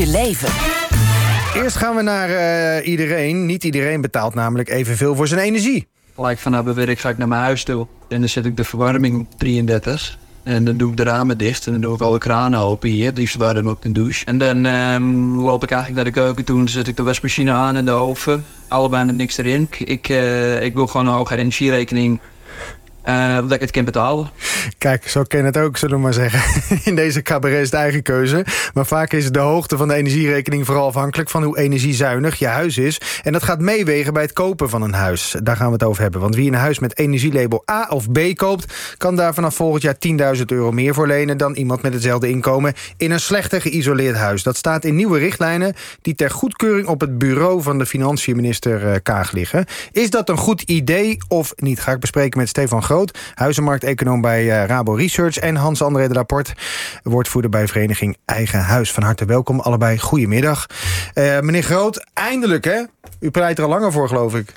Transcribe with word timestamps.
je 0.00 0.06
leven. 0.06 0.48
Eerst 1.54 1.76
gaan 1.76 1.96
we 1.96 2.02
naar 2.02 2.30
uh, 2.30 2.86
iedereen. 2.86 3.46
Niet 3.46 3.64
iedereen 3.64 4.00
betaalt 4.00 4.34
namelijk 4.34 4.68
evenveel 4.68 5.14
voor 5.14 5.28
zijn 5.28 5.40
energie. 5.40 5.86
Gelijk 6.14 6.38
vanaf 6.38 6.64
mijn 6.64 6.76
werk 6.76 6.98
ga 6.98 7.08
ik 7.08 7.18
naar 7.18 7.28
mijn 7.28 7.42
huis 7.42 7.64
toe. 7.64 7.86
En 8.08 8.20
dan 8.20 8.28
zet 8.28 8.44
ik 8.44 8.56
de 8.56 8.64
verwarming 8.64 9.20
op 9.20 9.38
33. 9.38 10.18
En 10.42 10.64
dan 10.64 10.76
doe 10.76 10.90
ik 10.90 10.96
de 10.96 11.02
ramen 11.02 11.38
dicht 11.38 11.66
en 11.66 11.72
dan 11.72 11.80
doe 11.80 11.94
ik 11.94 12.00
alle 12.00 12.18
kranen 12.18 12.58
open 12.58 12.88
hier. 12.88 13.06
Het 13.06 13.18
liefst 13.18 13.36
warm 13.36 13.68
ook 13.68 13.84
een 13.84 13.92
douche. 13.92 14.24
En 14.24 14.38
dan 14.38 14.64
um, 14.64 15.40
loop 15.40 15.62
ik 15.62 15.70
eigenlijk 15.70 16.04
naar 16.04 16.12
de 16.12 16.20
keuken 16.20 16.44
toe. 16.44 16.56
Dan 16.56 16.68
zet 16.68 16.88
ik 16.88 16.96
de 16.96 17.02
wasmachine 17.02 17.52
aan 17.52 17.76
en 17.76 17.84
de 17.84 17.90
oven. 17.90 18.44
Allebei 18.68 19.04
met 19.04 19.16
niks 19.16 19.36
erin. 19.36 19.68
Ik, 19.78 20.08
uh, 20.08 20.62
ik 20.62 20.74
wil 20.74 20.86
gewoon 20.86 21.06
een 21.06 21.12
hogere 21.12 21.40
energierekening 21.40 22.20
uh, 23.08 23.34
dat 23.34 23.52
ik 23.52 23.60
het 23.60 23.70
kan 23.70 23.84
betalen. 23.84 24.30
Kijk, 24.78 25.08
zo 25.08 25.22
ken 25.22 25.44
het 25.44 25.56
ook, 25.56 25.76
zullen 25.76 25.96
we 25.96 26.02
maar 26.02 26.14
zeggen. 26.14 26.62
In 26.88 26.94
deze 26.94 27.22
cabaret 27.22 27.60
is 27.60 27.70
de 27.70 27.76
eigen 27.76 28.02
keuze. 28.02 28.44
Maar 28.74 28.86
vaak 28.86 29.12
is 29.12 29.30
de 29.30 29.38
hoogte 29.38 29.76
van 29.76 29.88
de 29.88 29.94
energierekening 29.94 30.66
vooral 30.66 30.86
afhankelijk... 30.86 31.30
van 31.30 31.42
hoe 31.42 31.58
energiezuinig 31.58 32.38
je 32.38 32.46
huis 32.46 32.78
is. 32.78 33.00
En 33.22 33.32
dat 33.32 33.42
gaat 33.42 33.60
meewegen 33.60 34.12
bij 34.12 34.22
het 34.22 34.32
kopen 34.32 34.68
van 34.68 34.82
een 34.82 34.92
huis. 34.92 35.36
Daar 35.42 35.56
gaan 35.56 35.66
we 35.66 35.72
het 35.72 35.82
over 35.82 36.02
hebben. 36.02 36.20
Want 36.20 36.34
wie 36.34 36.48
een 36.48 36.54
huis 36.54 36.78
met 36.78 36.98
energielabel 36.98 37.62
A 37.70 37.86
of 37.88 38.12
B 38.12 38.18
koopt... 38.34 38.74
kan 38.96 39.16
daar 39.16 39.34
vanaf 39.34 39.54
volgend 39.54 39.82
jaar 39.82 40.36
10.000 40.36 40.42
euro 40.46 40.72
meer 40.72 40.94
voor 40.94 41.06
lenen... 41.06 41.36
dan 41.36 41.54
iemand 41.54 41.82
met 41.82 41.92
hetzelfde 41.92 42.28
inkomen 42.28 42.74
in 42.96 43.10
een 43.10 43.20
slechter 43.20 43.60
geïsoleerd 43.60 44.16
huis. 44.16 44.42
Dat 44.42 44.56
staat 44.56 44.84
in 44.84 44.96
nieuwe 44.96 45.18
richtlijnen... 45.18 45.74
die 46.02 46.14
ter 46.14 46.30
goedkeuring 46.30 46.86
op 46.86 47.00
het 47.00 47.18
bureau 47.18 47.62
van 47.62 47.78
de 47.78 47.86
financiënminister 47.86 48.92
eh, 48.92 48.98
Kaag 49.02 49.32
liggen. 49.32 49.64
Is 49.92 50.10
dat 50.10 50.28
een 50.28 50.36
goed 50.36 50.62
idee 50.62 51.18
of 51.28 51.52
niet? 51.56 51.80
Ga 51.80 51.92
ik 51.92 52.00
bespreken 52.00 52.38
met 52.38 52.48
Stefan 52.48 52.82
Groot, 52.90 53.18
huizenmarkteconoom 53.34 54.20
bij 54.20 54.44
uh, 54.44 54.64
Rabo 54.66 54.92
Research... 54.92 55.36
en 55.36 55.56
Hans-André 55.56 56.08
de 56.08 56.14
Rapport, 56.14 56.52
woordvoerder 57.02 57.50
bij 57.50 57.68
vereniging 57.68 58.16
Eigen 58.24 58.60
Huis. 58.60 58.92
Van 58.92 59.02
harte 59.02 59.24
welkom, 59.24 59.60
allebei 59.60 59.98
goedemiddag. 59.98 60.66
Uh, 61.14 61.40
meneer 61.40 61.62
Groot, 61.62 62.06
eindelijk 62.14 62.64
hè? 62.64 62.82
U 63.20 63.30
pleit 63.30 63.58
er 63.58 63.64
al 63.64 63.70
langer 63.70 63.92
voor, 63.92 64.08
geloof 64.08 64.34
ik. 64.34 64.52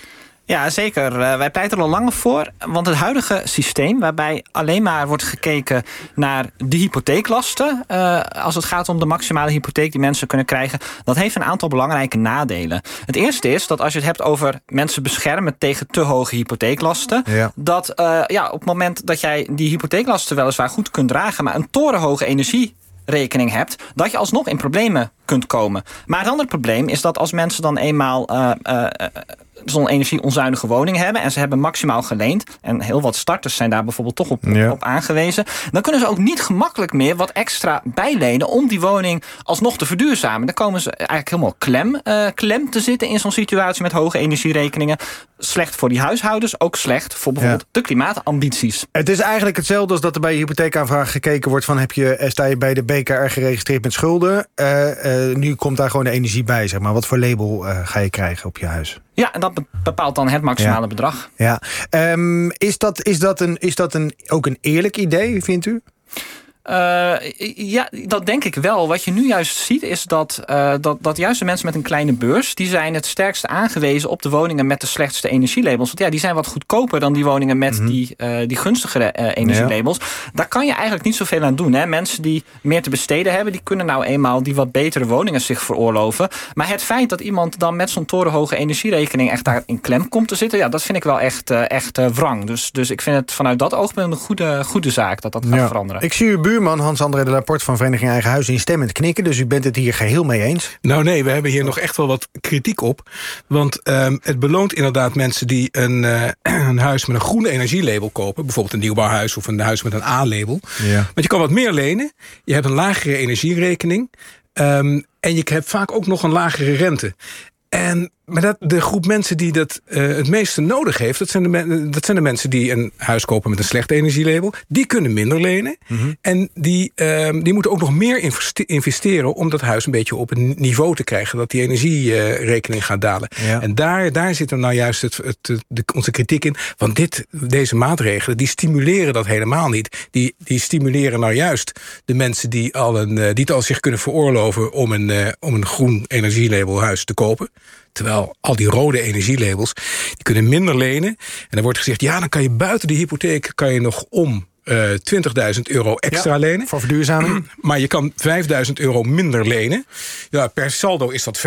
Ja, 0.46 0.70
zeker. 0.70 1.12
Uh, 1.12 1.38
wij 1.38 1.52
pleiten 1.52 1.78
er 1.78 1.84
al 1.84 1.90
langer 1.90 2.12
voor. 2.12 2.52
Want 2.68 2.88
het 2.88 2.96
huidige 2.96 3.42
systeem, 3.44 4.00
waarbij 4.00 4.46
alleen 4.52 4.84
maar 4.84 5.08
wordt 5.08 5.24
gekeken 5.24 5.84
naar 6.16 6.46
de 6.58 6.78
hypotheeklasten... 6.78 7.84
Uh, 7.88 8.22
als 8.22 8.56
het 8.56 8.66
gaat 8.66 8.90
om 8.90 9.00
de 9.00 9.06
maximale 9.06 9.52
hypotheek 9.52 9.92
die 9.92 10.02
mensen 10.02 10.28
kunnen 10.28 10.46
krijgen... 10.46 10.80
dat 11.04 11.16
heeft 11.16 11.36
een 11.36 11.44
aantal 11.44 11.70
belangrijke 11.70 12.18
nadelen. 12.18 12.82
Het 13.06 13.16
eerste 13.16 13.50
is 13.50 13.68
dat 13.68 13.82
als 13.82 13.94
je 13.94 14.00
het 14.00 14.08
hebt 14.08 14.22
over 14.22 14.60
mensen 14.66 15.04
beschermen... 15.04 15.58
tegen 15.58 15.88
te 15.88 16.00
hoge 16.00 16.36
hypotheeklasten... 16.36 17.24
Ja. 17.26 17.52
dat 17.56 17.94
uh, 18.00 18.24
ja, 18.28 18.46
op 18.46 18.60
het 18.60 18.68
moment 18.68 19.08
dat 19.08 19.20
jij 19.20 19.48
die 19.52 19.70
hypotheeklasten 19.70 20.36
weliswaar 20.36 20.70
goed 20.70 20.92
kunt 20.92 21.10
dragen... 21.10 21.44
maar 21.44 21.56
een 21.56 21.70
torenhoge 21.70 22.26
energie 22.26 22.76
rekening 23.06 23.52
hebt, 23.52 23.84
dat 23.96 24.12
je 24.12 24.18
alsnog 24.18 24.48
in 24.48 24.58
problemen 24.58 25.12
kunt 25.34 25.48
komen. 25.48 25.84
Maar 26.06 26.20
het 26.20 26.30
andere 26.30 26.50
probleem 26.50 26.88
is 26.88 27.02
dat 27.02 27.18
als 27.18 27.32
mensen 27.32 27.62
dan 27.62 27.78
eenmaal 27.78 28.30
uh, 28.32 28.52
uh, 28.64 28.86
zonne-energie-onzuinige 29.66 30.68
woning 30.68 30.98
hebben... 30.98 31.22
en 31.22 31.32
ze 31.32 31.40
hebben 31.40 31.60
maximaal 31.60 32.02
geleend... 32.02 32.44
en 32.62 32.82
heel 32.82 33.02
wat 33.02 33.16
starters 33.16 33.56
zijn 33.56 33.70
daar 33.70 33.84
bijvoorbeeld 33.84 34.16
toch 34.16 34.30
op, 34.30 34.44
ja. 34.44 34.72
op 34.72 34.84
aangewezen... 34.84 35.46
dan 35.72 35.82
kunnen 35.82 36.02
ze 36.02 36.08
ook 36.08 36.18
niet 36.18 36.42
gemakkelijk 36.42 36.94
meer 36.94 37.16
wat 37.16 37.32
extra 37.32 37.82
bijlenen... 37.84 38.48
om 38.48 38.68
die 38.68 38.82
woning 38.82 39.24
alsnog 39.44 39.78
te 39.78 39.86
verduurzamen. 39.86 40.46
Dan 40.46 40.56
komen 40.56 40.82
ze 40.82 40.92
eigenlijk 40.92 41.30
helemaal 41.30 41.56
klem, 41.58 42.00
uh, 42.04 42.28
klem 42.34 42.70
te 42.70 42.80
zitten... 42.80 43.08
in 43.08 43.20
zo'n 43.20 43.32
situatie 43.32 43.82
met 43.82 43.92
hoge 43.92 44.18
energierekeningen. 44.18 44.98
Slecht 45.38 45.76
voor 45.76 45.90
die 45.90 46.00
huishoudens, 46.00 46.60
ook 46.60 46.76
slecht 46.76 47.14
voor 47.14 47.34
bijvoorbeeld 47.34 47.62
ja. 47.62 47.70
de 47.72 47.82
klimaatambities. 47.82 48.86
Het 48.92 49.10
is 49.10 49.20
eigenlijk 49.20 49.56
hetzelfde 49.56 49.92
als 49.92 50.02
dat 50.02 50.16
er 50.16 50.22
bij 50.22 50.32
je 50.32 50.38
hypotheekaanvraag 50.38 51.12
gekeken 51.12 51.50
wordt... 51.50 51.66
van 51.66 51.78
heb 51.78 51.92
je, 51.92 52.26
sta 52.28 52.46
je 52.46 52.58
bij 52.58 52.74
de 52.74 52.84
BKR 52.84 53.14
geregistreerd 53.28 53.84
met 53.84 53.94
schulden... 53.94 54.48
Uh, 54.56 54.88
uh, 54.88 55.23
nu 55.34 55.56
komt 55.56 55.78
daar 55.78 55.90
gewoon 55.90 56.06
de 56.06 56.12
energie 56.12 56.44
bij, 56.44 56.68
zeg 56.68 56.80
maar. 56.80 56.94
Wat 56.94 57.06
voor 57.06 57.20
label 57.20 57.66
ga 57.84 58.00
je 58.00 58.10
krijgen 58.10 58.46
op 58.48 58.58
je 58.58 58.66
huis? 58.66 59.02
Ja, 59.14 59.34
en 59.34 59.40
dat 59.40 59.54
bepaalt 59.84 60.16
dan 60.16 60.30
het 60.30 60.42
maximale 60.42 60.82
ja. 60.82 60.88
bedrag. 60.88 61.30
Ja. 61.36 61.62
Um, 61.90 62.52
is 62.52 62.78
dat, 62.78 63.06
is 63.06 63.20
dat, 63.20 63.40
een, 63.40 63.58
is 63.58 63.76
dat 63.76 63.94
een, 63.94 64.14
ook 64.28 64.46
een 64.46 64.58
eerlijk 64.62 64.98
idee, 64.98 65.44
vindt 65.44 65.66
u? 65.66 65.82
Uh, 66.70 67.16
ja, 67.56 67.90
dat 67.92 68.26
denk 68.26 68.44
ik 68.44 68.56
wel. 68.56 68.88
Wat 68.88 69.04
je 69.04 69.12
nu 69.12 69.28
juist 69.28 69.58
ziet 69.58 69.84
is 69.84 70.04
dat, 70.04 70.44
uh, 70.50 70.74
dat, 70.82 70.98
dat 71.02 71.18
juist 71.18 71.40
de 71.40 71.46
mensen 71.46 71.66
met 71.66 71.76
een 71.76 71.82
kleine 71.82 72.14
beurs... 72.14 72.56
die 72.56 72.68
zijn 72.68 72.94
het 72.94 73.06
sterkste 73.06 73.48
aangewezen 73.48 74.10
op 74.10 74.22
de 74.22 74.30
woningen 74.30 74.68
met 74.68 74.82
de 74.82 74.88
slechtste 74.88 75.30
energielabels. 75.30 75.88
Want 75.88 76.00
ja, 76.00 76.10
die 76.10 76.20
zijn 76.20 76.36
wat 76.36 76.48
goedkoper 76.48 77.00
dan 77.00 77.14
die 77.14 77.24
woningen 77.24 77.58
met 77.58 77.72
mm 77.72 77.78
-hmm. 77.78 77.88
die, 77.88 78.16
uh, 78.18 78.38
die 78.48 78.58
gunstigere 78.58 79.12
energielabels. 79.12 79.98
Ja. 79.98 80.32
Daar 80.34 80.48
kan 80.48 80.66
je 80.66 80.74
eigenlijk 80.74 81.04
niet 81.04 81.16
zoveel 81.16 81.42
aan 81.42 81.56
doen. 81.56 81.74
Hè? 81.74 81.86
Mensen 81.86 82.22
die 82.22 82.44
meer 82.62 82.82
te 82.82 82.90
besteden 82.90 83.34
hebben... 83.34 83.54
die 83.54 83.64
kunnen 83.64 83.86
nou 83.86 84.04
eenmaal 84.04 84.44
die 84.44 84.56
wat 84.56 84.72
betere 84.72 85.06
woningen 85.06 85.42
zich 85.42 85.62
veroorloven. 85.62 86.28
Maar 86.54 86.70
het 86.70 86.84
feit 86.84 87.10
dat 87.10 87.22
iemand 87.22 87.60
dan 87.60 87.76
met 87.76 87.90
zo'n 87.90 88.06
torenhoge 88.06 88.56
energierekening... 88.56 89.32
echt 89.32 89.44
daar 89.44 89.64
in 89.66 89.82
klem 89.82 90.10
komt 90.10 90.28
te 90.28 90.36
zitten... 90.36 90.60
ja, 90.60 90.70
dat 90.70 90.84
vind 90.84 90.98
ik 90.98 91.04
wel 91.04 91.20
echt, 91.20 91.52
echt 91.52 91.98
wrang. 91.98 92.46
Dus, 92.46 92.72
dus 92.72 92.90
ik 92.90 93.02
vind 93.02 93.16
het 93.16 93.32
vanuit 93.32 93.60
dat 93.60 93.74
oogpunt 93.74 94.12
een 94.12 94.18
goede, 94.18 94.64
goede 94.64 94.92
zaak 94.92 95.22
dat 95.22 95.32
dat 95.32 95.46
gaat 95.46 95.60
ja. 95.60 95.68
veranderen. 95.68 96.02
Ik 96.02 96.14
zie 96.14 96.30
uw 96.30 96.42
buurman 96.54 96.80
Hans-André 96.80 97.24
de 97.24 97.32
Laporte 97.32 97.66
van 97.66 97.78
Vereniging 97.78 98.10
Eigen 98.10 98.30
Huis 98.30 98.50
instemmend 98.50 98.92
knikken. 98.92 99.24
Dus 99.24 99.40
u 99.40 99.46
bent 99.46 99.64
het 99.64 99.76
hier 99.76 99.94
geheel 99.94 100.24
mee 100.24 100.42
eens? 100.42 100.78
Nou 100.82 101.04
nee, 101.04 101.24
we 101.24 101.30
hebben 101.30 101.52
hier 101.52 101.64
nog 101.64 101.80
echt 101.80 101.98
wel 101.98 102.08
wat 102.08 102.28
kritiek 102.42 102.82
op. 102.82 103.10
Want 103.48 103.80
um, 103.84 104.20
het 104.22 104.40
beloont 104.40 104.74
inderdaad 104.74 105.16
mensen 105.16 105.48
die 105.48 105.70
een, 105.72 106.04
uh, 106.04 106.28
een 106.70 106.78
huis 106.78 107.06
met 107.06 107.16
een 107.16 107.22
groene 107.22 107.50
energielabel 107.50 108.10
kopen. 108.10 108.44
Bijvoorbeeld 108.44 108.74
een 108.74 108.80
nieuwbouwhuis 108.80 109.38
of 109.38 109.48
een 109.48 109.60
huis 109.60 109.84
met 109.84 109.94
een 109.94 110.04
A-label. 110.04 110.60
Ja. 110.84 110.96
Want 110.96 111.22
je 111.22 111.28
kan 111.28 111.40
wat 111.40 111.50
meer 111.50 111.72
lenen. 111.72 112.12
Je 112.44 112.54
hebt 112.54 112.66
een 112.66 112.72
lagere 112.72 113.18
energierekening. 113.18 114.12
Um, 114.54 115.06
en 115.20 115.36
je 115.36 115.44
hebt 115.44 115.70
vaak 115.70 115.92
ook 115.92 116.08
nog 116.08 116.24
een 116.24 116.32
lagere 116.32 116.74
rente. 116.74 117.16
En, 117.70 118.12
maar 118.26 118.42
dat, 118.42 118.56
de 118.60 118.82
groep 118.82 119.06
mensen 119.06 119.38
die 119.38 119.52
dat 119.52 119.82
uh, 119.88 120.08
het 120.16 120.30
meeste 120.30 120.62
nodig 120.62 120.98
heeft... 120.98 121.20
Dat 121.20 121.30
zijn, 121.30 121.52
de 121.52 121.90
dat 121.90 122.06
zijn 122.06 122.18
de 122.18 122.24
mensen 122.24 122.50
die 122.50 122.72
een 122.72 122.92
huis 122.98 123.26
kopen 123.26 123.50
met 123.50 123.60
een 123.60 123.66
slecht 123.66 123.92
energielabel. 123.92 124.54
Die 124.68 124.86
kunnen 124.86 125.14
minder 125.14 125.42
lenen. 125.42 125.78
Mm 125.88 125.98
-hmm. 125.98 126.18
En 126.22 126.50
die, 126.54 126.92
uh, 126.96 127.30
die 127.42 127.54
moeten 127.54 127.72
ook 127.72 127.80
nog 127.80 127.94
meer 127.94 128.34
investeren... 128.66 129.34
om 129.34 129.50
dat 129.50 129.62
huis 129.62 129.86
een 129.86 129.92
beetje 129.92 130.16
op 130.16 130.32
een 130.32 130.54
niveau 130.58 130.96
te 130.96 131.04
krijgen... 131.04 131.38
dat 131.38 131.50
die 131.50 131.62
energierekening 131.62 132.82
uh, 132.82 132.88
gaat 132.88 133.02
dalen. 133.02 133.30
Ja. 133.42 133.62
En 133.62 133.76
daar, 133.76 134.12
daar 134.12 134.36
zit 134.36 134.52
er 134.52 134.58
nou 134.58 134.74
juist 134.74 135.02
het, 135.02 135.18
het, 135.18 135.64
de, 135.68 135.84
onze 135.94 136.12
kritiek 136.12 136.46
in. 136.46 136.56
Want 136.78 136.96
dit, 136.96 137.26
deze 137.32 137.76
maatregelen 137.76 138.38
die 138.38 138.48
stimuleren 138.48 139.14
dat 139.14 139.26
helemaal 139.26 139.70
niet. 139.70 140.08
Die, 140.12 140.36
die 140.38 140.60
stimuleren 140.60 141.20
nou 141.20 141.34
juist 141.34 141.80
de 142.06 142.14
mensen 142.14 142.50
die, 142.50 142.76
al 142.76 143.00
een, 143.00 143.16
die 143.16 143.44
het 143.44 143.52
al 143.52 143.62
zich 143.62 143.80
kunnen 143.80 144.00
veroorloven... 144.00 144.72
om 144.72 144.92
een, 144.92 145.36
om 145.40 145.54
een 145.54 145.66
groen 145.66 146.06
energielabel 146.08 146.82
huis 146.82 147.06
te 147.06 147.14
kopen. 147.14 147.50
Terwijl 147.94 148.36
al 148.40 148.56
die 148.56 148.68
rode 148.68 149.02
energielabels, 149.02 149.74
die 150.14 150.24
kunnen 150.24 150.50
minder 150.50 150.78
lenen. 150.78 151.10
En 151.10 151.50
dan 151.50 151.62
wordt 151.62 151.78
gezegd, 151.78 152.02
ja, 152.02 152.20
dan 152.20 152.30
kan 152.30 152.42
je 152.42 152.50
buiten 152.50 152.88
de 152.88 152.94
hypotheek... 152.94 153.52
kan 153.56 153.74
je 153.74 153.82
nog 153.82 154.06
om 154.10 154.48
uh, 154.64 154.90
20.000 154.90 155.62
euro 155.64 155.96
extra 155.96 156.34
ja, 156.34 156.40
lenen. 156.40 156.68
Voor 156.68 156.80
verduurzaming. 156.80 157.50
Maar 157.62 157.80
je 157.80 157.88
kan 157.88 158.14
5.000 158.28 158.74
euro 158.74 159.04
minder 159.04 159.48
lenen. 159.48 159.86
Ja, 160.30 160.48
per 160.48 160.72
saldo 160.72 161.10
is 161.10 161.24
dat 161.24 161.42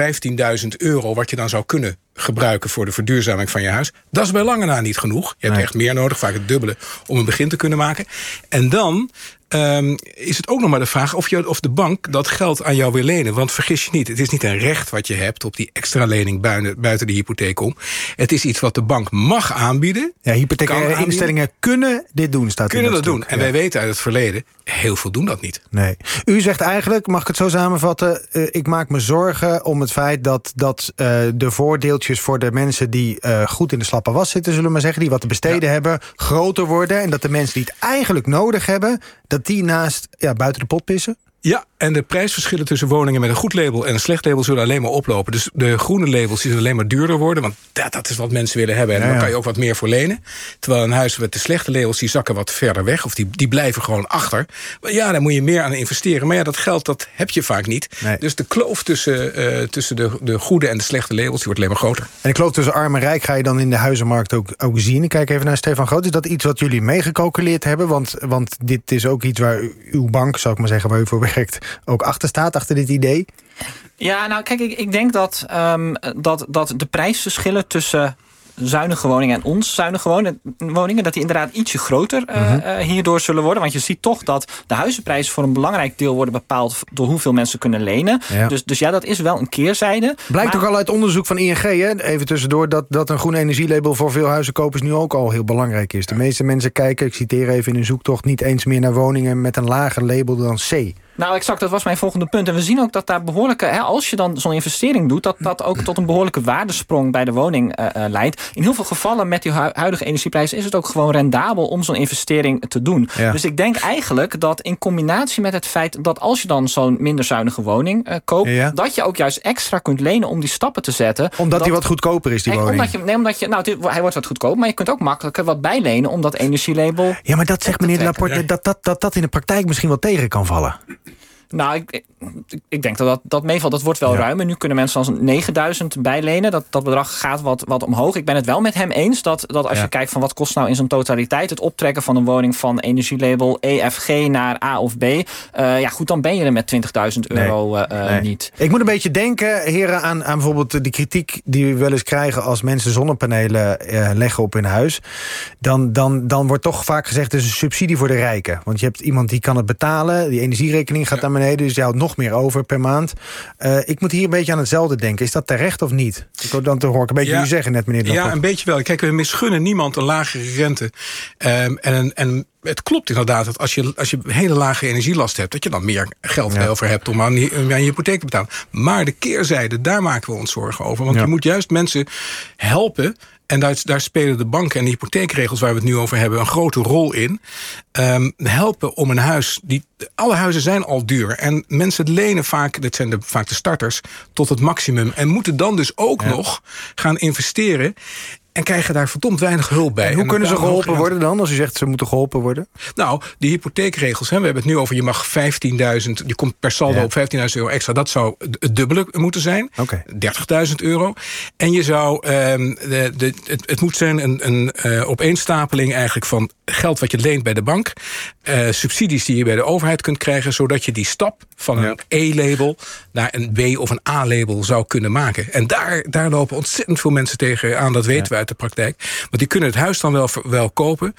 15.000 0.62 0.68
euro 0.76 1.14
wat 1.14 1.30
je 1.30 1.36
dan 1.36 1.48
zou 1.48 1.64
kunnen 1.66 1.98
gebruiken 2.16 2.70
voor 2.70 2.84
de 2.84 2.92
verduurzaming 2.92 3.50
van 3.50 3.62
je 3.62 3.68
huis. 3.68 3.92
Dat 4.10 4.24
is 4.24 4.30
bij 4.30 4.42
lange 4.42 4.64
na 4.64 4.80
niet 4.80 4.98
genoeg. 4.98 5.28
Je 5.28 5.46
hebt 5.46 5.54
nee. 5.54 5.64
echt 5.64 5.74
meer 5.74 5.94
nodig, 5.94 6.18
vaak 6.18 6.32
het 6.32 6.48
dubbele, 6.48 6.76
om 7.06 7.18
een 7.18 7.24
begin 7.24 7.48
te 7.48 7.56
kunnen 7.56 7.78
maken. 7.78 8.04
En 8.48 8.68
dan 8.68 9.10
um, 9.48 9.96
is 10.14 10.36
het 10.36 10.48
ook 10.48 10.60
nog 10.60 10.70
maar 10.70 10.78
de 10.78 10.86
vraag 10.86 11.14
of, 11.14 11.28
je, 11.28 11.48
of 11.48 11.60
de 11.60 11.68
bank 11.68 12.12
dat 12.12 12.28
geld 12.28 12.64
aan 12.64 12.76
jou 12.76 12.92
wil 12.92 13.02
lenen. 13.02 13.34
Want 13.34 13.52
vergis 13.52 13.84
je 13.84 13.90
niet, 13.92 14.08
het 14.08 14.18
is 14.18 14.28
niet 14.28 14.44
een 14.44 14.58
recht 14.58 14.90
wat 14.90 15.06
je 15.06 15.14
hebt 15.14 15.44
op 15.44 15.56
die 15.56 15.70
extra 15.72 16.04
lening 16.04 16.40
buiten, 16.40 16.80
buiten 16.80 17.06
de 17.06 17.12
hypotheek 17.12 17.60
om. 17.60 17.76
Het 18.16 18.32
is 18.32 18.44
iets 18.44 18.60
wat 18.60 18.74
de 18.74 18.82
bank 18.82 19.10
mag 19.10 19.52
aanbieden. 19.52 20.12
Ja, 20.22 20.32
hypothecaire 20.32 21.04
instellingen 21.04 21.50
kunnen 21.58 22.06
dit 22.12 22.32
doen, 22.32 22.50
staat 22.50 22.68
Kunnen 22.68 22.92
dat, 22.92 23.04
dat 23.04 23.12
doen. 23.12 23.24
En 23.26 23.36
ja. 23.36 23.42
wij 23.42 23.52
weten 23.52 23.80
uit 23.80 23.88
het 23.88 23.98
verleden, 23.98 24.44
heel 24.64 24.96
veel 24.96 25.10
doen 25.10 25.24
dat 25.24 25.40
niet. 25.40 25.60
Nee. 25.70 25.96
U 26.24 26.40
zegt 26.40 26.60
eigenlijk, 26.60 27.06
mag 27.06 27.20
ik 27.20 27.26
het 27.26 27.36
zo 27.36 27.48
samenvatten... 27.48 28.26
Uh, 28.32 28.46
ik 28.50 28.66
maak 28.66 28.88
me 28.88 29.00
zorgen 29.00 29.64
om 29.64 29.80
het 29.80 29.92
feit 29.92 30.24
dat, 30.24 30.52
dat 30.54 30.92
uh, 30.96 31.06
de 31.34 31.50
voordeeltjes 31.50 32.05
voor 32.14 32.38
de 32.38 32.52
mensen... 32.52 32.90
die 32.90 33.18
uh, 33.20 33.46
goed 33.46 33.72
in 33.72 33.78
de 33.78 33.84
slappe 33.84 34.10
was 34.10 34.30
zitten, 34.30 34.52
zullen 34.52 34.66
we 34.66 34.72
maar 34.72 34.80
zeggen... 34.80 35.00
die 35.00 35.10
wat 35.10 35.20
te 35.20 35.26
besteden 35.26 35.68
ja. 35.68 35.72
hebben, 35.72 36.00
groter 36.16 36.64
worden... 36.64 37.00
en 37.00 37.10
dat 37.10 37.22
de 37.22 37.28
mensen 37.28 37.54
die 37.54 37.64
het 37.64 37.74
eigenlijk 37.78 38.26
nodig 38.26 38.66
hebben... 38.66 39.00
dat 39.26 39.46
die 39.46 39.64
naast 39.64 40.08
ja, 40.10 40.32
buiten 40.32 40.60
de 40.60 40.66
pot 40.66 40.84
pissen? 40.84 41.16
Ja, 41.40 41.64
en 41.76 41.92
de 41.92 42.02
prijsverschillen 42.02 42.64
tussen 42.64 42.88
woningen 42.88 43.20
met 43.20 43.30
een 43.30 43.36
goed 43.36 43.54
label 43.54 43.86
en 43.86 43.94
een 43.94 44.00
slecht 44.00 44.24
label 44.24 44.44
zullen 44.44 44.62
alleen 44.62 44.82
maar 44.82 44.90
oplopen. 44.90 45.32
Dus 45.32 45.48
de 45.52 45.78
groene 45.78 46.06
labels 46.06 46.40
die 46.42 46.50
zullen 46.50 46.58
alleen 46.58 46.76
maar 46.76 46.88
duurder 46.88 47.16
worden, 47.16 47.42
want 47.42 47.54
dat, 47.72 47.92
dat 47.92 48.10
is 48.10 48.16
wat 48.16 48.30
mensen 48.30 48.58
willen 48.58 48.76
hebben. 48.76 48.96
En 48.96 49.02
ja, 49.02 49.08
dan 49.08 49.18
kan 49.18 49.28
je 49.28 49.34
ook 49.34 49.44
wat 49.44 49.56
meer 49.56 49.76
voor 49.76 49.88
lenen. 49.88 50.24
Terwijl 50.58 50.84
een 50.84 50.92
huis 50.92 51.16
met 51.16 51.32
de 51.32 51.38
slechte 51.38 51.70
labels 51.70 51.98
die 51.98 52.08
zakken 52.08 52.34
wat 52.34 52.52
verder 52.52 52.84
weg, 52.84 53.04
of 53.04 53.14
die, 53.14 53.28
die 53.30 53.48
blijven 53.48 53.82
gewoon 53.82 54.06
achter. 54.06 54.46
Maar 54.80 54.92
ja, 54.92 55.12
daar 55.12 55.20
moet 55.20 55.34
je 55.34 55.42
meer 55.42 55.62
aan 55.62 55.72
investeren. 55.72 56.26
Maar 56.26 56.36
ja, 56.36 56.42
dat 56.42 56.56
geld 56.56 56.84
dat 56.84 57.08
heb 57.12 57.30
je 57.30 57.42
vaak 57.42 57.66
niet. 57.66 57.88
Nee. 57.98 58.18
Dus 58.18 58.34
de 58.34 58.44
kloof 58.44 58.82
tussen, 58.82 59.40
uh, 59.40 59.62
tussen 59.62 59.96
de, 59.96 60.10
de 60.20 60.38
goede 60.38 60.68
en 60.68 60.78
de 60.78 60.84
slechte 60.84 61.14
labels 61.14 61.36
die 61.36 61.44
wordt 61.44 61.58
alleen 61.58 61.70
maar 61.70 61.80
groter. 61.80 62.02
En 62.02 62.30
de 62.30 62.32
kloof 62.32 62.52
tussen 62.52 62.74
arm 62.74 62.94
en 62.94 63.00
rijk 63.00 63.22
ga 63.22 63.34
je 63.34 63.42
dan 63.42 63.60
in 63.60 63.70
de 63.70 63.76
huizenmarkt 63.76 64.32
ook, 64.32 64.48
ook 64.56 64.78
zien. 64.80 65.02
Ik 65.02 65.08
kijk 65.08 65.30
even 65.30 65.46
naar 65.46 65.56
Stefan 65.56 65.86
Groot. 65.86 66.04
Is 66.04 66.10
dat 66.10 66.26
iets 66.26 66.44
wat 66.44 66.58
jullie 66.58 66.82
meegecalculeerd 66.82 67.64
hebben? 67.64 67.88
Want, 67.88 68.14
want 68.20 68.56
dit 68.64 68.92
is 68.92 69.06
ook 69.06 69.22
iets 69.22 69.40
waar 69.40 69.60
uw 69.90 70.08
bank, 70.10 70.38
zou 70.38 70.54
ik 70.54 70.60
maar 70.60 70.68
zeggen, 70.68 70.90
waar 70.90 71.00
u 71.00 71.06
voor 71.06 71.20
werkt 71.20 71.65
ook 71.84 72.02
achter 72.02 72.28
staat, 72.28 72.56
achter 72.56 72.74
dit 72.74 72.88
idee? 72.88 73.24
Ja, 73.96 74.26
nou 74.26 74.42
kijk, 74.42 74.60
ik, 74.60 74.78
ik 74.78 74.92
denk 74.92 75.12
dat, 75.12 75.46
um, 75.52 75.94
dat, 76.16 76.46
dat 76.48 76.74
de 76.76 76.86
prijsverschillen 76.86 77.66
tussen 77.66 78.16
zuinige 78.56 79.08
woningen 79.08 79.36
en 79.36 79.44
ons 79.44 79.74
zuinige 79.74 80.08
woningen... 80.58 81.04
dat 81.04 81.12
die 81.12 81.22
inderdaad 81.22 81.52
ietsje 81.52 81.78
groter 81.78 82.24
uh, 82.28 82.76
hierdoor 82.76 83.20
zullen 83.20 83.42
worden. 83.42 83.60
Want 83.60 83.74
je 83.74 83.78
ziet 83.78 84.02
toch 84.02 84.22
dat 84.22 84.52
de 84.66 84.74
huizenprijzen 84.74 85.32
voor 85.32 85.42
een 85.44 85.52
belangrijk 85.52 85.98
deel... 85.98 86.14
worden 86.14 86.32
bepaald 86.32 86.78
door 86.92 87.06
hoeveel 87.06 87.32
mensen 87.32 87.58
kunnen 87.58 87.82
lenen. 87.82 88.20
Dus, 88.48 88.64
dus 88.64 88.78
ja, 88.78 88.90
dat 88.90 89.04
is 89.04 89.18
wel 89.18 89.38
een 89.38 89.48
keerzijde. 89.48 90.16
Blijkt 90.28 90.56
ook 90.56 90.62
al 90.62 90.76
uit 90.76 90.90
onderzoek 90.90 91.26
van 91.26 91.38
ING, 91.38 91.60
hè? 91.60 92.02
even 92.02 92.26
tussendoor... 92.26 92.68
Dat, 92.68 92.84
dat 92.88 93.10
een 93.10 93.18
groen 93.18 93.34
energielabel 93.34 93.94
voor 93.94 94.12
veel 94.12 94.26
huizenkopers 94.26 94.82
nu 94.82 94.92
ook 94.92 95.14
al 95.14 95.30
heel 95.30 95.44
belangrijk 95.44 95.92
is. 95.92 96.06
De 96.06 96.14
meeste 96.14 96.44
mensen 96.44 96.72
kijken, 96.72 97.06
ik 97.06 97.14
citeer 97.14 97.48
even 97.48 97.72
in 97.72 97.78
een 97.78 97.84
zoektocht... 97.84 98.24
niet 98.24 98.42
eens 98.42 98.64
meer 98.64 98.80
naar 98.80 98.94
woningen 98.94 99.40
met 99.40 99.56
een 99.56 99.66
lager 99.66 100.04
label 100.04 100.36
dan 100.36 100.56
C... 100.56 100.92
Nou, 101.16 101.34
exact, 101.34 101.60
dat 101.60 101.70
was 101.70 101.84
mijn 101.84 101.96
volgende 101.96 102.26
punt. 102.26 102.48
En 102.48 102.54
we 102.54 102.62
zien 102.62 102.80
ook 102.80 102.92
dat 102.92 103.06
daar 103.06 103.24
behoorlijke, 103.24 103.64
hè, 103.64 103.80
als 103.80 104.10
je 104.10 104.16
dan 104.16 104.38
zo'n 104.38 104.52
investering 104.52 105.08
doet, 105.08 105.22
dat 105.22 105.36
dat 105.38 105.62
ook 105.62 105.78
tot 105.78 105.98
een 105.98 106.06
behoorlijke 106.06 106.40
waardesprong 106.40 107.12
bij 107.12 107.24
de 107.24 107.32
woning 107.32 107.80
uh, 107.80 108.04
leidt. 108.08 108.50
In 108.54 108.62
heel 108.62 108.74
veel 108.74 108.84
gevallen 108.84 109.28
met 109.28 109.42
die 109.42 109.52
huidige 109.52 110.04
energieprijzen 110.04 110.58
is 110.58 110.64
het 110.64 110.74
ook 110.74 110.86
gewoon 110.86 111.10
rendabel 111.10 111.66
om 111.66 111.82
zo'n 111.82 111.94
investering 111.94 112.64
te 112.68 112.82
doen. 112.82 113.08
Dus 113.32 113.44
ik 113.44 113.56
denk 113.56 113.76
eigenlijk 113.76 114.40
dat 114.40 114.60
in 114.60 114.78
combinatie 114.78 115.42
met 115.42 115.52
het 115.52 115.66
feit 115.66 116.04
dat 116.04 116.20
als 116.20 116.42
je 116.42 116.48
dan 116.48 116.68
zo'n 116.68 116.96
minder 117.00 117.24
zuinige 117.24 117.62
woning 117.62 118.08
uh, 118.08 118.14
koopt, 118.24 118.76
dat 118.76 118.94
je 118.94 119.02
ook 119.02 119.16
juist 119.16 119.36
extra 119.36 119.78
kunt 119.78 120.00
lenen 120.00 120.28
om 120.28 120.40
die 120.40 120.48
stappen 120.48 120.82
te 120.82 120.90
zetten. 120.90 121.30
Omdat 121.36 121.62
die 121.62 121.72
wat 121.72 121.84
goedkoper 121.84 122.32
is, 122.32 122.42
die 122.42 122.52
woning? 122.52 122.70
Omdat 122.70 122.90
je, 122.90 122.98
nee, 122.98 123.14
omdat 123.14 123.38
je, 123.38 123.48
nou, 123.48 123.62
dit, 123.62 123.76
hij 123.84 124.00
wordt 124.00 124.14
wat 124.14 124.26
goedkoper, 124.26 124.58
maar 124.58 124.68
je 124.68 124.74
kunt 124.74 124.90
ook 124.90 125.00
makkelijker 125.00 125.44
wat 125.44 125.60
bijlenen 125.60 126.10
om 126.10 126.20
dat 126.20 126.34
energielabel. 126.34 127.14
Ja, 127.22 127.36
maar 127.36 127.46
dat 127.46 127.62
zegt 127.62 127.80
meneer 127.80 128.02
Laporte, 128.02 128.44
dat, 128.44 128.64
dat, 128.64 128.78
dat 128.80 129.00
dat 129.00 129.14
in 129.14 129.22
de 129.22 129.28
praktijk 129.28 129.66
misschien 129.66 129.88
wel 129.88 129.98
tegen 129.98 130.28
kan 130.28 130.46
vallen. 130.46 130.76
Nou, 131.48 131.84
ik, 131.86 132.04
ik 132.68 132.82
denk 132.82 132.96
dat 132.96 133.06
dat, 133.06 133.20
dat 133.22 133.42
meevalt. 133.42 133.72
Dat 133.72 133.82
wordt 133.82 133.98
wel 133.98 134.12
ja. 134.12 134.18
ruim. 134.18 134.40
En 134.40 134.46
nu 134.46 134.54
kunnen 134.54 134.76
mensen 134.76 134.98
als 134.98 135.08
9000 135.20 136.02
bijlenen. 136.02 136.50
Dat, 136.50 136.64
dat 136.70 136.84
bedrag 136.84 137.18
gaat 137.18 137.40
wat, 137.40 137.64
wat 137.66 137.82
omhoog. 137.82 138.16
Ik 138.16 138.24
ben 138.24 138.34
het 138.34 138.46
wel 138.46 138.60
met 138.60 138.74
hem 138.74 138.90
eens 138.90 139.22
dat, 139.22 139.44
dat 139.46 139.66
als 139.68 139.80
je 139.80 139.88
kijkt 139.88 140.10
van 140.10 140.20
wat 140.20 140.34
kost 140.34 140.54
nou 140.54 140.68
in 140.68 140.74
zijn 140.74 140.88
totaliteit... 140.88 141.50
het 141.50 141.60
optrekken 141.60 142.02
van 142.02 142.16
een 142.16 142.24
woning 142.24 142.56
van 142.56 142.78
energielabel 142.78 143.58
EFG 143.60 144.08
naar 144.28 144.62
A 144.64 144.80
of 144.80 144.98
B... 144.98 145.02
Uh, 145.02 145.22
ja, 145.54 145.88
goed, 145.88 146.06
dan 146.06 146.20
ben 146.20 146.36
je 146.36 146.44
er 146.44 146.52
met 146.52 146.74
20.000 146.74 146.80
euro 147.26 147.74
nee. 147.74 147.86
Uh, 147.92 148.10
nee. 148.10 148.20
niet. 148.20 148.52
Ik 148.56 148.70
moet 148.70 148.80
een 148.80 148.86
beetje 148.86 149.10
denken, 149.10 149.62
heren, 149.62 150.02
aan, 150.02 150.24
aan 150.24 150.34
bijvoorbeeld 150.34 150.84
de 150.84 150.90
kritiek... 150.90 151.40
die 151.44 151.66
we 151.66 151.74
wel 151.74 151.92
eens 151.92 152.02
krijgen 152.02 152.42
als 152.42 152.62
mensen 152.62 152.90
zonnepanelen 152.90 153.78
uh, 153.94 154.10
leggen 154.14 154.42
op 154.42 154.52
hun 154.52 154.64
huis. 154.64 155.00
Dan, 155.58 155.92
dan, 155.92 156.26
dan 156.26 156.46
wordt 156.46 156.62
toch 156.62 156.84
vaak 156.84 157.06
gezegd, 157.06 157.32
het 157.32 157.40
is 157.40 157.46
een 157.46 157.54
subsidie 157.54 157.96
voor 157.96 158.08
de 158.08 158.14
rijken. 158.14 158.60
Want 158.64 158.80
je 158.80 158.86
hebt 158.86 159.00
iemand 159.00 159.28
die 159.28 159.40
kan 159.40 159.56
het 159.56 159.66
betalen. 159.66 160.30
Die 160.30 160.40
energierekening 160.40 161.08
gaat 161.08 161.20
ja. 161.20 161.28
naar 161.28 161.40
beneden, 161.40 161.66
dus 161.66 161.74
je 161.74 161.82
houdt 161.82 161.96
nog 162.06 162.16
meer 162.16 162.32
over 162.32 162.64
per 162.64 162.80
maand. 162.80 163.12
Uh, 163.58 163.78
ik 163.84 164.00
moet 164.00 164.12
hier 164.12 164.24
een 164.24 164.30
beetje 164.30 164.52
aan 164.52 164.58
hetzelfde 164.58 164.96
denken. 164.96 165.24
Is 165.24 165.32
dat 165.32 165.46
terecht 165.46 165.82
of 165.82 165.90
niet? 165.90 166.26
Ik 166.42 166.64
dan 166.64 166.78
te 166.78 166.86
hoor 166.86 167.02
ik 167.02 167.08
een 167.08 167.14
beetje 167.14 167.30
ja, 167.30 167.36
jullie 167.36 167.52
zeggen 167.52 167.72
net, 167.72 167.86
meneer 167.86 168.12
Ja, 168.12 168.32
een 168.32 168.40
beetje 168.40 168.64
wel. 168.64 168.82
Kijk, 168.82 169.00
we 169.00 169.10
misgunnen 169.10 169.62
niemand 169.62 169.96
een 169.96 170.04
lagere 170.04 170.54
rente. 170.54 170.84
Um, 171.38 171.78
en, 171.78 172.14
en 172.14 172.46
het 172.66 172.82
klopt 172.82 173.08
inderdaad 173.08 173.44
dat 173.44 173.58
als 173.58 173.74
je, 173.74 173.92
als 173.96 174.10
je 174.10 174.18
hele 174.26 174.54
lage 174.54 174.86
energielast 174.86 175.36
hebt... 175.36 175.52
dat 175.52 175.64
je 175.64 175.70
dan 175.70 175.84
meer 175.84 176.08
geld 176.20 176.54
ja. 176.54 176.66
over 176.66 176.88
hebt 176.88 177.08
om 177.08 177.22
aan, 177.22 177.34
die, 177.34 177.54
aan 177.54 177.66
je 177.66 177.74
hypotheek 177.74 178.18
te 178.18 178.24
betalen. 178.24 178.48
Maar 178.70 179.04
de 179.04 179.12
keerzijde, 179.12 179.80
daar 179.80 180.02
maken 180.02 180.32
we 180.32 180.38
ons 180.38 180.52
zorgen 180.52 180.84
over. 180.84 181.04
Want 181.04 181.16
ja. 181.16 181.22
je 181.22 181.28
moet 181.28 181.44
juist 181.44 181.70
mensen 181.70 182.06
helpen 182.56 183.16
en 183.46 183.60
daar, 183.60 183.80
daar, 183.82 184.00
spelen 184.00 184.38
de 184.38 184.44
banken 184.44 184.78
en 184.78 184.84
de 184.84 184.90
hypotheekregels 184.90 185.60
waar 185.60 185.70
we 185.70 185.76
het 185.76 185.84
nu 185.84 185.96
over 185.96 186.16
hebben 186.16 186.38
een 186.38 186.46
grote 186.46 186.80
rol 186.80 187.12
in. 187.12 187.40
Um, 187.92 188.32
helpen 188.36 188.96
om 188.96 189.10
een 189.10 189.18
huis. 189.18 189.60
Die, 189.62 189.84
alle 190.14 190.34
huizen 190.34 190.62
zijn 190.62 190.84
al 190.84 191.06
duur. 191.06 191.30
En 191.30 191.64
mensen 191.68 192.10
lenen 192.10 192.44
vaak, 192.44 192.80
dit 192.80 192.96
zijn 192.96 193.10
de, 193.10 193.18
vaak 193.20 193.48
de 193.48 193.54
starters, 193.54 194.00
tot 194.32 194.48
het 194.48 194.60
maximum. 194.60 195.12
En 195.14 195.28
moeten 195.28 195.56
dan 195.56 195.76
dus 195.76 195.96
ook 195.96 196.22
ja. 196.22 196.28
nog 196.28 196.62
gaan 196.94 197.16
investeren 197.16 197.94
en 198.56 198.62
krijgen 198.62 198.94
daar 198.94 199.08
verdomd 199.08 199.40
weinig 199.40 199.68
hulp 199.68 199.94
bij. 199.94 200.06
En 200.06 200.12
hoe 200.12 200.22
en 200.22 200.28
kunnen 200.28 200.48
ze 200.48 200.56
geholpen 200.56 200.94
worden 200.94 201.20
dan, 201.20 201.40
als 201.40 201.50
u 201.50 201.54
zegt 201.54 201.76
ze 201.76 201.86
moeten 201.86 202.06
geholpen 202.06 202.40
worden? 202.40 202.68
Nou, 202.94 203.20
die 203.38 203.50
hypotheekregels, 203.50 204.30
hè, 204.30 204.38
we 204.38 204.44
hebben 204.44 204.62
het 204.62 204.72
nu 204.72 204.78
over... 204.78 204.94
je 204.94 205.02
mag 205.02 205.26
15.000, 205.28 205.36
je 206.26 206.34
komt 206.34 206.54
per 206.60 206.70
saldo 206.70 206.98
ja. 206.98 207.04
op 207.04 207.18
15.000 207.18 207.44
euro 207.52 207.68
extra. 207.68 207.92
Dat 207.92 208.08
zou 208.08 208.34
het 208.38 208.76
dubbele 208.76 209.08
moeten 209.10 209.40
zijn. 209.40 209.70
Okay. 209.76 210.04
30.000 210.66 210.74
euro. 210.76 211.12
En 211.56 211.72
je 211.72 211.82
zou, 211.82 212.28
um, 212.28 212.74
de, 212.74 213.12
de, 213.16 213.34
het, 213.44 213.70
het 213.70 213.80
moet 213.80 213.96
zijn 213.96 214.22
een, 214.22 214.46
een 214.46 214.72
uh, 214.84 215.08
opeenstapeling 215.08 215.94
eigenlijk 215.94 216.26
van 216.26 216.50
geld 216.64 216.98
wat 216.98 217.10
je 217.10 217.18
leent 217.18 217.42
bij 217.42 217.54
de 217.54 217.62
bank. 217.62 217.92
Uh, 218.44 218.70
subsidies 218.70 219.24
die 219.24 219.36
je 219.36 219.44
bij 219.44 219.54
de 219.54 219.64
overheid 219.64 220.02
kunt 220.02 220.18
krijgen... 220.18 220.52
zodat 220.52 220.84
je 220.84 220.92
die 220.92 221.06
stap 221.06 221.42
van 221.56 221.80
ja. 221.80 221.88
een 221.88 221.98
E-label 222.08 222.76
naar 223.12 223.28
een 223.30 223.52
B 223.52 223.78
of 223.78 223.90
een 223.90 224.00
A-label 224.08 224.64
zou 224.64 224.84
kunnen 224.86 225.12
maken. 225.12 225.52
En 225.52 225.66
daar, 225.66 226.04
daar 226.08 226.30
lopen 226.30 226.56
ontzettend 226.56 227.00
veel 227.00 227.10
mensen 227.10 227.38
tegen 227.38 227.78
aan, 227.78 227.92
dat 227.92 228.06
weten 228.06 228.22
ja. 228.22 228.28
we 228.28 228.36
uit 228.48 228.58
de 228.58 228.66
praktijk. 228.66 228.96
Want 229.20 229.38
die 229.38 229.46
kunnen 229.46 229.68
het 229.68 229.78
huis 229.78 230.00
dan 230.00 230.12
wel, 230.12 230.28
wel 230.42 230.70
kopen. 230.70 231.14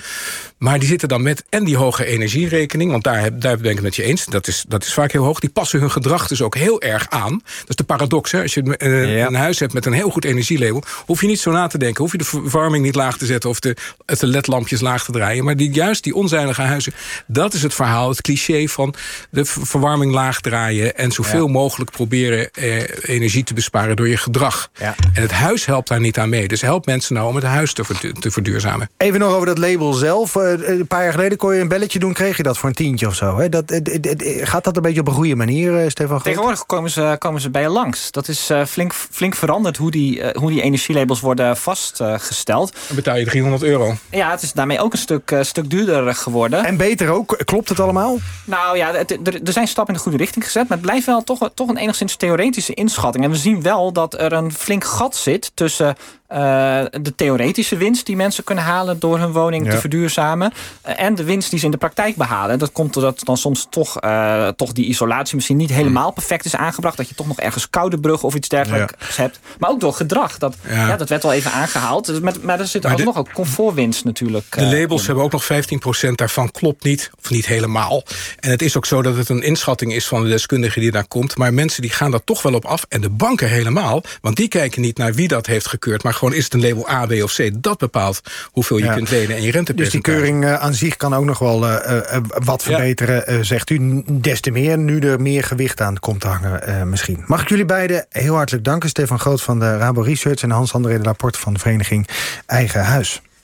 Maar 0.57 0.79
die 0.79 0.87
zitten 0.87 1.07
dan 1.07 1.21
met 1.21 1.43
en 1.49 1.63
die 1.63 1.77
hoge 1.77 2.05
energierekening. 2.05 2.91
Want 2.91 3.03
daar, 3.03 3.39
daar 3.39 3.57
ben 3.57 3.69
ik 3.69 3.75
het 3.75 3.83
met 3.83 3.95
je 3.95 4.03
eens. 4.03 4.25
Dat 4.25 4.47
is, 4.47 4.65
dat 4.67 4.83
is 4.83 4.93
vaak 4.93 5.11
heel 5.11 5.23
hoog. 5.23 5.39
Die 5.39 5.49
passen 5.49 5.79
hun 5.79 5.91
gedrag 5.91 6.27
dus 6.27 6.41
ook 6.41 6.55
heel 6.55 6.81
erg 6.81 7.09
aan. 7.09 7.41
Dat 7.59 7.69
is 7.69 7.75
de 7.75 7.83
paradox. 7.83 8.31
Hè? 8.31 8.41
Als 8.41 8.53
je 8.53 8.77
uh, 8.77 9.17
ja. 9.17 9.27
een 9.27 9.35
huis 9.35 9.59
hebt 9.59 9.73
met 9.73 9.85
een 9.85 9.93
heel 9.93 10.09
goed 10.09 10.25
energielabel... 10.25 10.83
hoef 11.05 11.21
je 11.21 11.27
niet 11.27 11.39
zo 11.39 11.51
na 11.51 11.67
te 11.67 11.77
denken. 11.77 12.01
Hoef 12.03 12.11
je 12.11 12.17
de 12.17 12.23
verwarming 12.23 12.83
niet 12.83 12.95
laag 12.95 13.17
te 13.17 13.25
zetten... 13.25 13.49
of 13.49 13.59
de, 13.59 13.75
de 14.05 14.27
ledlampjes 14.27 14.81
laag 14.81 15.03
te 15.03 15.11
draaien. 15.11 15.43
Maar 15.43 15.55
die, 15.55 15.71
juist 15.71 16.03
die 16.03 16.15
onzuinige 16.15 16.61
huizen... 16.61 16.93
dat 17.27 17.53
is 17.53 17.63
het 17.63 17.73
verhaal, 17.73 18.09
het 18.09 18.21
cliché 18.21 18.67
van 18.67 18.93
de 19.29 19.45
verwarming 19.45 20.13
laag 20.13 20.41
draaien... 20.41 20.97
en 20.97 21.11
zoveel 21.11 21.45
ja. 21.45 21.51
mogelijk 21.51 21.91
proberen 21.91 22.51
eh, 22.51 22.83
energie 23.01 23.43
te 23.43 23.53
besparen 23.53 23.95
door 23.95 24.09
je 24.09 24.17
gedrag. 24.17 24.69
Ja. 24.79 24.95
En 25.13 25.21
het 25.21 25.31
huis 25.31 25.65
helpt 25.65 25.87
daar 25.87 25.99
niet 25.99 26.17
aan 26.17 26.29
mee. 26.29 26.47
Dus 26.47 26.61
help 26.61 26.85
mensen 26.85 27.15
nou 27.17 27.29
om 27.29 27.35
het 27.35 27.43
huis 27.43 27.73
te, 27.73 27.83
verdu 27.83 28.13
te 28.13 28.31
verduurzamen. 28.31 28.89
Even 28.97 29.19
nog 29.19 29.33
over 29.33 29.45
dat 29.45 29.57
label 29.57 29.93
zelf. 29.93 30.35
Uh, 30.35 30.67
een 30.67 30.87
paar 30.87 31.03
jaar 31.03 31.11
geleden 31.11 31.37
kon 31.37 31.53
je 31.53 31.61
een 31.61 31.67
belletje 31.67 31.99
doen, 31.99 32.13
kreeg 32.13 32.37
je 32.37 32.43
dat 32.43 32.57
voor 32.57 32.69
een 32.69 32.75
tientje 32.75 33.07
of 33.07 33.15
zo. 33.15 33.37
Hè? 33.37 33.49
Dat, 33.49 33.71
uh, 33.71 34.45
gaat 34.45 34.63
dat 34.63 34.75
een 34.75 34.81
beetje 34.81 34.99
op 34.99 35.07
een 35.07 35.13
goede 35.13 35.35
manier, 35.35 35.83
uh, 35.83 35.89
Stefan? 35.89 36.21
Tegenwoordig 36.21 36.65
komen 36.65 36.89
ze, 36.89 37.15
komen 37.19 37.41
ze 37.41 37.49
bij 37.49 37.61
je 37.61 37.69
langs. 37.69 38.11
Dat 38.11 38.27
is 38.27 38.51
flink, 38.67 38.93
flink 38.93 39.35
veranderd 39.35 39.77
hoe 39.77 39.91
die, 39.91 40.23
hoe 40.33 40.49
die 40.49 40.61
energielabels 40.61 41.19
worden 41.19 41.57
vastgesteld. 41.57 42.75
Dan 42.87 42.95
betaal 42.95 43.17
je 43.17 43.25
300 43.25 43.63
euro. 43.63 43.95
Ja, 44.09 44.31
het 44.31 44.41
is 44.41 44.53
daarmee 44.53 44.79
ook 44.79 44.93
een 44.93 44.99
stuk, 44.99 45.35
stuk 45.41 45.69
duurder 45.69 46.15
geworden. 46.15 46.65
En 46.65 46.77
beter 46.77 47.09
ook? 47.09 47.41
Klopt 47.45 47.69
het 47.69 47.79
allemaal? 47.79 48.17
Nou 48.45 48.77
ja, 48.77 48.93
er, 48.93 49.41
er 49.43 49.51
zijn 49.51 49.67
stappen 49.67 49.93
in 49.93 49.99
de 49.99 50.05
goede 50.05 50.23
richting 50.23 50.45
gezet. 50.45 50.67
Maar 50.67 50.77
het 50.77 50.85
blijft 50.85 51.05
wel 51.05 51.23
toch, 51.23 51.49
toch 51.53 51.69
een 51.69 51.77
enigszins 51.77 52.15
theoretische 52.15 52.73
inschatting. 52.73 53.23
En 53.23 53.31
we 53.31 53.37
zien 53.37 53.61
wel 53.61 53.91
dat 53.91 54.19
er 54.19 54.33
een 54.33 54.53
flink 54.53 54.83
gat 54.83 55.15
zit 55.15 55.51
tussen 55.53 55.95
uh, 56.29 56.37
de 57.01 57.15
theoretische 57.15 57.77
winst 57.77 58.05
die 58.05 58.15
mensen 58.15 58.43
kunnen 58.43 58.63
halen 58.63 58.99
door 58.99 59.19
hun 59.19 59.31
woning 59.31 59.65
ja. 59.65 59.71
te 59.71 59.77
verduurzamen. 59.77 60.53
Uh, 60.87 61.01
en 61.01 61.15
de 61.15 61.23
winst 61.23 61.49
die 61.49 61.59
ze 61.59 61.65
in 61.65 61.71
de 61.71 61.77
praktijk 61.77 62.15
behalen. 62.15 62.59
Dat 62.59 62.71
komt 62.71 62.93
doordat 62.93 63.21
dan 63.23 63.37
soms 63.37 63.67
toch, 63.69 64.03
uh, 64.03 64.47
toch 64.47 64.71
die 64.71 64.85
isolatie 64.85 65.35
misschien 65.35 65.57
niet 65.57 65.69
helemaal 65.69 66.11
perfect 66.11 66.45
is 66.45 66.55
aangebracht. 66.55 66.97
Dat 66.97 67.09
je 67.09 67.15
toch 67.15 67.27
nog 67.27 67.39
ergens 67.39 67.69
koude 67.69 67.99
bruggen 67.99 68.27
of 68.27 68.35
iets 68.35 68.49
dergelijks 68.49 68.93
ja. 69.15 69.21
hebt. 69.21 69.39
Maar 69.59 69.69
ook 69.69 69.79
door 69.79 69.93
gedrag. 69.93 70.37
Dat, 70.37 70.55
ja. 70.69 70.95
dat 70.95 71.09
werd 71.09 71.23
wel 71.23 71.33
even 71.33 71.51
aangehaald. 71.51 72.05
Dus 72.05 72.19
met, 72.19 72.43
maar 72.43 72.59
er 72.59 72.67
zit 72.67 72.83
maar 72.83 72.91
alsnog 72.91 73.13
de, 73.13 73.19
ook 73.19 73.33
comfortwinst 73.33 74.03
natuurlijk. 74.03 74.45
De 74.49 74.65
labels 74.65 75.05
hebben 75.05 75.23
ook 75.23 75.31
nog 75.31 75.47
15% 76.07 76.11
daarvan 76.15 76.51
klopt 76.51 76.83
niet. 76.83 77.11
Of 77.19 77.29
niet 77.29 77.45
helemaal. 77.45 78.03
En 78.39 78.49
het 78.49 78.61
is 78.61 78.77
ook 78.77 78.85
zo 78.85 79.01
dat 79.01 79.15
het 79.15 79.29
een 79.29 79.43
inschatting 79.43 79.93
is 79.93 80.07
van 80.07 80.23
de 80.23 80.29
deskundige 80.29 80.79
die 80.79 80.91
daar 80.91 81.07
komt. 81.07 81.37
Maar 81.37 81.53
mensen 81.53 81.81
die 81.81 81.91
gaan 81.91 82.11
daar 82.11 82.23
toch 82.23 82.41
wel 82.41 82.53
op 82.53 82.65
af. 82.65 82.85
En 82.89 83.01
de 83.01 83.09
banken 83.09 83.49
helemaal. 83.49 84.03
Want 84.21 84.35
die 84.35 84.47
kijken 84.47 84.81
niet 84.81 84.97
naar 84.97 85.13
wie 85.13 85.27
dat 85.27 85.45
heeft 85.45 85.67
gekeurd. 85.67 86.03
Maar 86.03 86.15
gewoon 86.17 86.33
is 86.33 86.43
het 86.43 86.53
een 86.53 86.61
label 86.61 86.89
A, 86.89 87.05
B 87.05 87.11
of 87.11 87.35
C. 87.35 87.49
Dat 87.53 87.77
bepaalt 87.77 88.21
hoeveel 88.51 88.77
je 88.77 88.83
ja. 88.83 88.93
kunt 88.93 89.09
lenen 89.09 89.35
en 89.35 89.41
je 89.41 89.51
rente. 89.51 89.73
Dus 89.73 89.89
die 89.89 90.01
keuring 90.01 90.43
uh, 90.43 90.53
aan 90.53 90.73
zich 90.73 90.97
kan 90.97 91.13
ook 91.13 91.25
nog 91.25 91.39
wel 91.39 91.63
uh, 91.63 91.75
uh, 91.89 92.17
wat 92.43 92.63
verbeteren, 92.63 93.33
ja. 93.33 93.43
zegt 93.43 93.69
u. 93.69 94.03
Des 94.11 94.39
te 94.39 94.51
meer, 94.51 94.77
nu 94.77 94.99
er 94.99 95.21
meer 95.21 95.43
gewicht 95.43 95.81
aan 95.81 95.99
komt 95.99 96.21
te 96.21 96.27
hangen 96.27 96.89
misschien. 96.89 97.23
Mag 97.25 97.41
ik 97.41 97.49
jullie 97.49 97.65
beiden 97.65 98.05
heel 98.09 98.35
hartelijk 98.35 98.63
danken. 98.63 98.89
Stefan 98.89 99.19
Groot 99.19 99.41
van 99.41 99.59
de 99.59 99.77
Rabo 99.77 100.01
Research 100.01 100.41
en 100.41 100.51
Hans-André 100.51 100.97
de 100.97 101.03
Laporte 101.03 101.39
van 101.39 101.53
de 101.53 101.59
vereniging 101.59 102.07
Eigen 102.45 102.83
Huis. 102.83 103.21